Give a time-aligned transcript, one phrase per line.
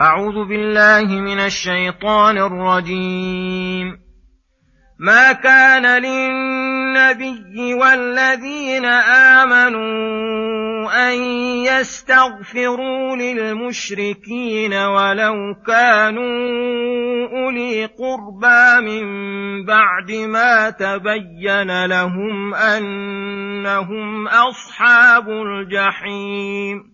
[0.00, 3.98] أعوذ بالله من الشيطان الرجيم.
[4.98, 8.84] ما كان للنبي والذين
[9.44, 9.84] آمنوا
[11.08, 11.14] أن
[11.64, 19.04] يستغفروا للمشركين ولو كانوا أولي قربى من
[19.64, 26.93] بعد ما تبين لهم أنهم أصحاب الجحيم.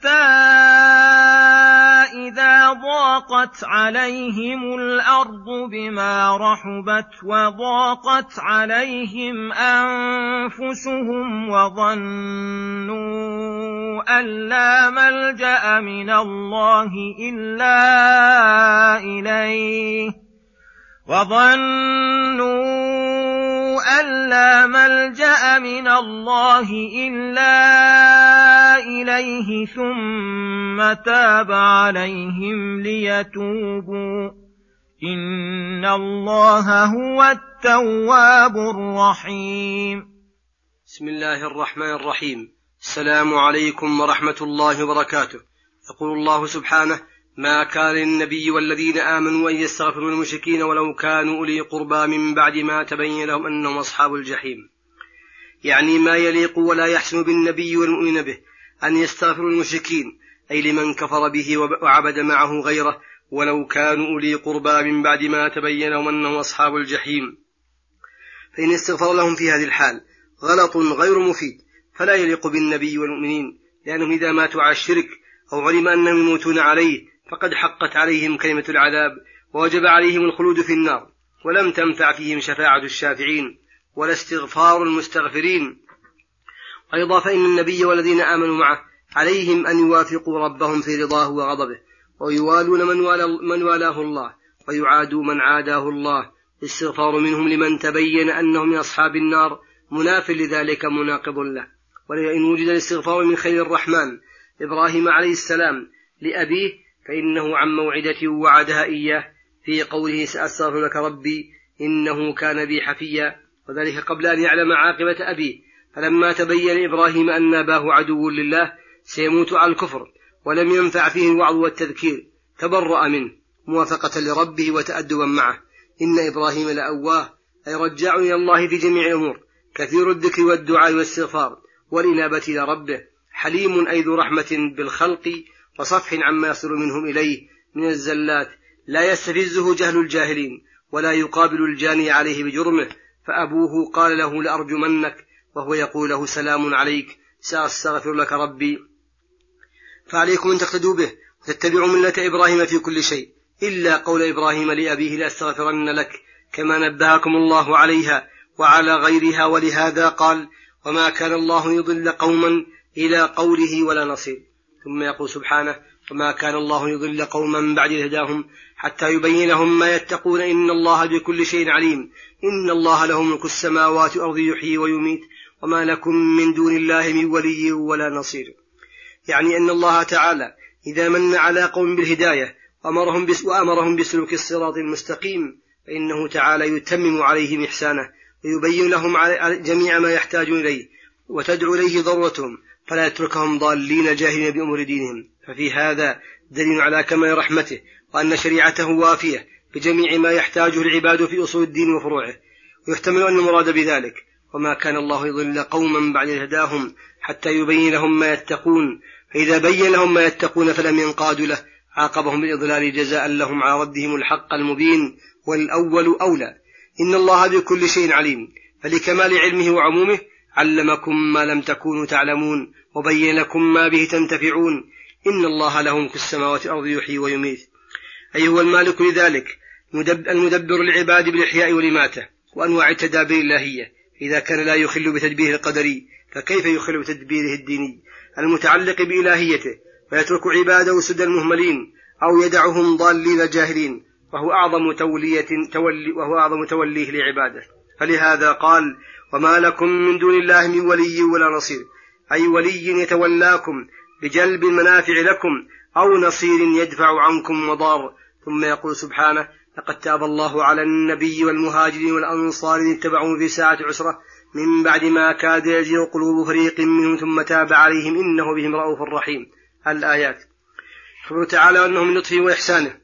[0.00, 0.08] حتى
[2.28, 13.00] إذا ضاقت عليهم الأرض بما رحبت وضاقت عليهم أنفسهم وظنوا
[14.20, 17.76] أن لا ملجأ من الله إلا
[18.98, 20.10] إليه
[21.08, 22.79] وظنوا
[24.00, 26.68] أن لا ملجأ من الله
[27.06, 27.56] إلا
[28.76, 34.30] إليه ثم تاب عليهم ليتوبوا
[35.02, 40.10] إن الله هو التواب الرحيم
[40.86, 42.52] بسم الله الرحمن الرحيم.
[42.80, 45.40] السلام عليكم ورحمة الله وبركاته.
[45.90, 47.00] يقول الله سبحانه
[47.36, 52.82] ما كان للنبي والذين آمنوا أن يستغفروا للمشركين ولو كانوا أولي قربى من بعد ما
[52.82, 54.70] تبين لهم أنهم أصحاب الجحيم.
[55.64, 58.38] يعني ما يليق ولا يحسن بالنبي والمؤمن به
[58.84, 60.18] أن يستغفروا للمشركين
[60.50, 65.90] أي لمن كفر به وعبد معه غيره ولو كانوا أولي قربى من بعد ما تبين
[65.90, 67.38] لهم أنهم أصحاب الجحيم.
[68.56, 70.00] فإن استغفر لهم في هذه الحال
[70.42, 71.62] غلط غير مفيد
[71.94, 75.08] فلا يليق بالنبي والمؤمنين لأنهم إذا ماتوا على الشرك
[75.52, 79.12] أو علم أنهم يموتون عليه فقد حقت عليهم كلمة العذاب
[79.52, 81.10] ووجب عليهم الخلود في النار
[81.44, 83.58] ولم تنفع فيهم شفاعة الشافعين
[83.96, 85.80] ولا استغفار المستغفرين.
[86.94, 88.80] أيضا فإن النبي والذين آمنوا معه
[89.16, 91.78] عليهم أن يوافقوا ربهم في رضاه وغضبه
[92.20, 92.96] ويوالون من,
[93.48, 94.34] من والاه الله
[94.68, 96.30] ويعادوا من عاداه الله
[96.62, 99.60] الاستغفار منهم لمن تبين أنه من أصحاب النار
[99.90, 101.66] مناف لذلك مناقض له.
[102.10, 104.18] ولئن وجد الاستغفار من خير الرحمن
[104.62, 109.32] إبراهيم عليه السلام لأبيه فإنه عن موعدته وعدها إياه.
[109.64, 111.50] في قوله سأستغفر لك ربي
[111.80, 113.36] إنه كان بي حفيا.
[113.68, 115.60] وذلك قبل أن يعلم عاقبة أبيه
[115.94, 118.72] فلما تبين إبراهيم أن أباه عدو لله
[119.04, 120.12] سيموت على الكفر
[120.44, 122.26] ولم ينفع فيه الوعظ والتذكير.
[122.58, 123.30] تبرأ منه
[123.66, 125.60] موافقة لربه وتأدبا معه.
[126.02, 127.34] إن إبراهيم لأواه
[127.68, 129.40] أي رجاع إلى الله في جميع الأمور.
[129.74, 131.58] كثير الذكر والدعاء والإستغفار
[131.90, 133.00] والإنابة إلى ربه.
[133.32, 135.44] حليم أي ذو رحمة بالخلق
[135.78, 138.48] وصفح عما يصل منهم إليه من الزلات.
[138.86, 142.88] لا يستفزه جهل الجاهلين ولا يقابل الجاني عليه بجرمه.
[143.26, 145.26] فأبوه قال له لأرجمنك
[145.56, 148.78] وهو يقول له سلام عليك سأستغفر لك ربي.
[150.06, 151.12] فعليكم أن تقتدوا به
[151.42, 153.28] وتتبعوا ملة إبراهيم في كل شيء
[153.62, 156.12] إلا قول إبراهيم لأبيه لأستغفرن لك
[156.52, 158.28] كما نبهكم الله عليها
[158.58, 160.48] وعلى غيرها ولهذا قال
[160.86, 164.49] وما كان الله يضل قوما إلى قوله ولا نصير.
[164.84, 165.76] ثم يقول سبحانه
[166.10, 168.44] وما كان الله يضل قوما بعد هداهم
[168.76, 172.10] حتى يبين لهم ما يتقون إن الله بكل شيء عليم
[172.44, 175.20] إن الله له ملك السماوات والأرض يحيي ويميت
[175.62, 178.54] وما لكم من دون الله من ولي ولا نصير.
[179.28, 180.54] يعني أن الله تعالى
[180.86, 182.56] إذا من على قوم بالهداية
[182.86, 188.10] أمرهم وأمرهم بسلوك الصراط المستقيم فإنه تعالى يتمم عليهم إحسانه
[188.44, 189.16] ويبين لهم
[189.62, 190.88] جميع ما يحتاجون إليه
[191.28, 192.58] وتدعو إليه ضرورتهم
[192.90, 195.28] فلا يتركهم ضالين جاهلين بأمور دينهم.
[195.46, 196.20] ففي هذا
[196.50, 197.80] دليل على كمال رحمته
[198.14, 202.34] وأن شريعته وافية بجميع ما يحتاجه العباد في أصول الدين وفروعه.
[202.88, 204.14] ويحتمل أن المراد بذلك
[204.54, 209.00] وما كان الله يضل قوما بعد هداهم حتى يبين لهم ما يتقون.
[209.34, 211.58] فإذا بين لهم ما يتقون فلم ينقادوا له.
[211.96, 215.16] عاقبهم بالإضلال جزاء لهم على ردهم الحق المبين
[215.46, 216.56] والأول أولى.
[217.00, 218.48] إن الله بكل شيء عليم.
[218.82, 220.18] فلكمال علمه وعمومه
[220.56, 224.90] علمكم ما لم تكونوا تعلمون وبين لكم ما به تنتفعون.
[225.26, 227.68] إن الله له ملك السماوات والأرض يحيي ويميت.
[228.36, 229.58] أي هو المالك لذلك
[230.28, 233.92] المدبر للعباد بالإحياء والإماتة وأنواع التدابير الإلهية.
[234.22, 238.00] إذا كان لا يخل بتدبيره القدري فكيف يخل بتدبيره الديني؟
[238.38, 239.78] المتعلق بإلهيته
[240.10, 241.92] فيترك عباده سدى المهملين
[242.22, 244.04] أو يدعهم ضالين جاهلين.
[244.32, 247.62] وهو أعظم تولية تولي وهو أعظم توليه لعباده.
[248.00, 248.96] فلهذا قال
[249.32, 251.86] وما لكم من دون الله من ولي ولا نصير.
[252.32, 253.86] أي ولي يتولاكم
[254.22, 255.66] بجلب المنافع لكم
[255.96, 258.14] أو نصير يدفع عنكم مضار.
[258.44, 259.48] ثم يقول سبحانه
[259.78, 264.18] لقد تاب الله على النبي والمهاجرين والأنصار الذين اتبعوه في ساعة عسرة.
[264.54, 269.50] من بعد ما كاد يزيغ قلوب فريق منهم ثم تاب عليهم إنه بهم رؤوف رحيم.
[269.86, 270.44] الآيات.
[271.24, 273.00] يخبر تعالى أنه من لطفه وإحسانه.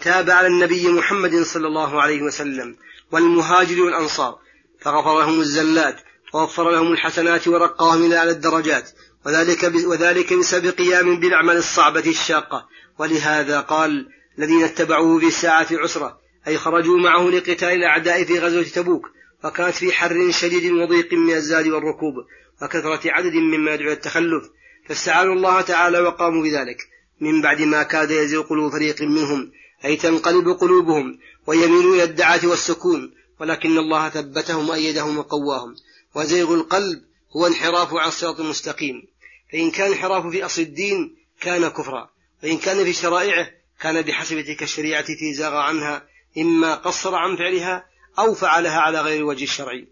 [0.00, 2.76] تاب على النبي محمد صلى الله عليه وسلم
[3.12, 4.41] والمهاجر والأنصار.
[4.84, 6.00] فغفر لهم الزلات
[6.34, 8.90] ووفر لهم الحسنات ورقاهم إلى أعلى الدرجات.
[9.26, 12.68] وذلك وذلك بسبب قيام بالأعمال الصعبة الشاقة.
[12.98, 14.08] ولهذا قال
[14.38, 19.06] الذين اتبعوه في ساعة عسرة أي خرجوا معه لقتال الأعداء في غزوة تبوك
[19.44, 22.14] وكانت في حر شديد وضيق من الزاد والركوب
[22.62, 24.44] وكثرة عدد مما يدعو التخلف.
[24.88, 26.78] فاستعانوا الله تعالى وقاموا بذلك.
[27.20, 29.52] من بعد ما كاد يزيغ قلوب فريق منهم
[29.84, 33.12] أي تنقلب قلوبهم ويميلون إلى الدعاة والسكون.
[33.42, 35.76] ولكن الله ثبتهم وأيدهم وقواهم.
[36.14, 37.02] وزيغ القلب
[37.36, 39.02] هو انحراف عن الصراط المستقيم.
[39.52, 42.10] فإن كان انحراف في أصل الدين كان كفرا.
[42.42, 43.50] وإن كان في شرائعه
[43.80, 46.06] كان بحسب تلك الشريعة التي زاغ عنها
[46.38, 47.84] إما قصر عن فعلها
[48.18, 49.88] أو فعلها على غير الوجه الشرعي.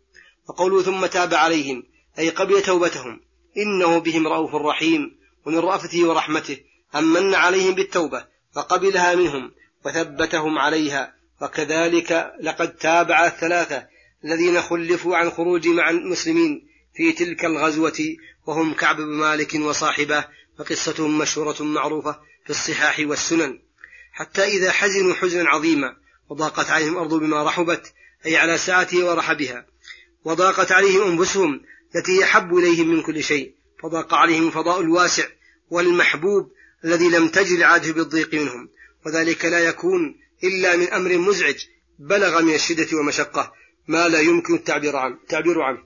[0.49, 1.83] وقوله ثم تاب عليهم
[2.19, 3.21] أي قبل توبتهم
[3.57, 6.59] إنه بهم رؤوف رحيم ومن رأفته ورحمته
[6.95, 8.25] أمن عليهم بالتوبة
[8.55, 9.53] فقبلها منهم
[9.85, 13.87] وثبتهم عليها وكذلك لقد تابع الثلاثة
[14.25, 18.17] الذين خلفوا عن خروج مع المسلمين في تلك الغزوة
[18.47, 20.25] وهم كعب بن مالك وصاحبه
[20.59, 23.59] وقصتهم مشهورة معروفة في الصحاح والسنن.
[24.13, 25.97] حتى إذا حزنوا حزنا عظيما
[26.29, 27.93] وضاقت عليهم الأرض بما رحبت
[28.27, 29.67] أي على ساعته ورحبها
[30.25, 31.61] وضاقت عليهم أنفسهم
[31.97, 33.55] التي يحب إليهم من كل شيء.
[33.83, 35.25] فضاق عليهم الفضاء الواسع
[35.71, 36.53] والمحبوب
[36.85, 38.69] الذي لم تجد عاده بالضيق منهم.
[39.07, 41.57] وذلك لا يكون إلا من أمر مزعج
[41.99, 43.53] بلغ من الشدة والمشقة
[43.89, 45.79] ما لا يمكن التعبير عنه, التعبير عنه.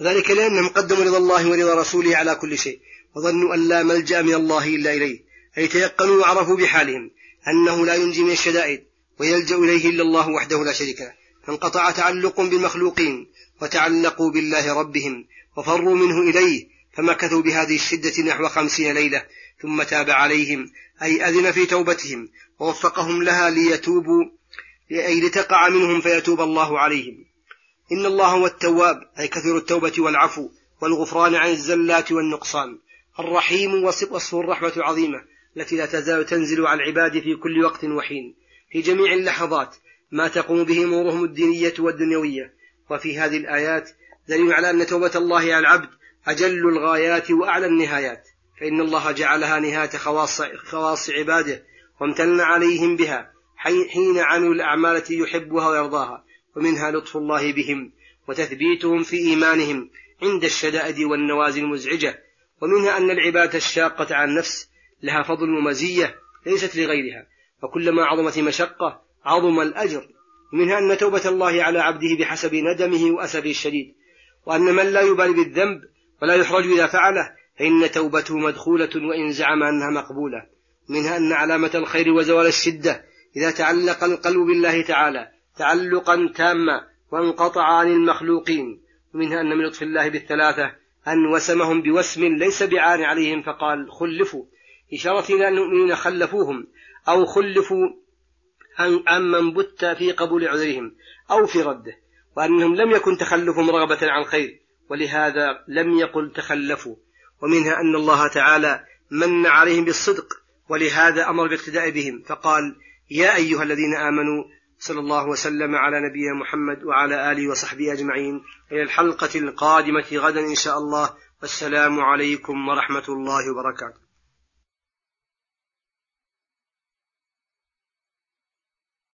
[0.00, 2.80] وذلك لأنهم قدموا رضا الله ورضا رسوله على كل شيء.
[3.16, 5.24] وظنوا أن لا ملجأ من الله إلا إليه.
[5.58, 7.10] أي تيقنوا وعرفوا بحالهم
[7.48, 8.84] أنه لا ينجي من الشدائد
[9.18, 11.12] ويلجأ إليه إلا الله وحده لا شريك له.
[11.46, 13.26] فانقطع تعلق بالمخلوقين
[13.62, 15.24] وتعلقوا بالله ربهم
[15.56, 19.24] وفروا منه إليه فمكثوا بهذه الشدة نحو خمسين ليلة
[19.62, 20.70] ثم تاب عليهم
[21.02, 22.28] أي أذن في توبتهم
[22.58, 24.24] ووفقهم لها ليتوبوا
[24.90, 27.24] أي لتقع منهم فيتوب الله عليهم.
[27.92, 30.48] إن الله هو التواب أي كثير التوبة والعفو
[30.82, 32.78] والغفران عن الزلات والنقصان.
[33.20, 35.22] الرحيم وصفه الرحمة العظيمة
[35.56, 38.34] التي لا تزال تنزل على العباد في كل وقت وحين.
[38.72, 39.76] في جميع اللحظات
[40.12, 42.54] ما تقوم به أمورهم الدينية والدنيوية.
[42.90, 43.90] وفي هذه الآيات
[44.28, 45.88] دليل على أن توبة الله على العبد
[46.26, 48.28] أجل الغايات وأعلى النهايات
[48.60, 51.62] فإن الله جعلها نهاية خواص, خواص عباده
[52.00, 56.24] وامتن عليهم بها حين عملوا الأعمال التي يحبها ويرضاها
[56.56, 57.92] ومنها لطف الله بهم
[58.28, 59.90] وتثبيتهم في إيمانهم
[60.22, 62.22] عند الشدائد والنوازل المزعجة
[62.62, 64.70] ومنها أن العبادة الشاقة على النفس
[65.02, 67.26] لها فضل ومزية ليست لغيرها
[67.62, 70.08] وكلما عظمت المشقة عظم الأجر
[70.52, 73.94] منها أن توبة الله على عبده بحسب ندمه وأسفه الشديد
[74.46, 75.80] وأن من لا يبالي بالذنب
[76.22, 80.46] ولا يحرج إذا فعله فإن توبته مدخولة وإن زعم أنها مقبولة.
[80.88, 83.04] منها أن علامة الخير وزوال الشدة.
[83.36, 88.80] إذا تعلق القلب بالله تعالى تعلقا تاما وانقطع عن المخلوقين.
[89.14, 90.72] ومنها أن من لطف الله بالثلاثة
[91.08, 94.44] أن وسمهم بوسم ليس بعار عليهم فقال خلفوا.
[94.92, 96.66] إشارة إلى أن المؤمنين خلفوهم
[97.08, 97.88] أو خلفوا
[99.06, 100.94] عن من بت في قبول عذرهم
[101.30, 101.96] أو في رده.
[102.36, 106.96] وأنهم لم يكن تخلفهم رغبة عن خير ولهذا لم يقل تخلفوا.
[107.42, 110.26] ومنها أن الله تعالى من عليهم بالصدق
[110.68, 112.22] ولهذا أمر بالاقتداء بهم.
[112.26, 112.76] فقال
[113.10, 114.44] يا أيها الذين آمنوا
[114.78, 118.42] صلى الله وسلم على نبينا محمد وعلى آله وصحبه أجمعين.
[118.72, 121.10] إلى الحلقة القادمة غدا إن شاء الله.
[121.42, 124.09] والسلام عليكم ورحمة الله وبركاته.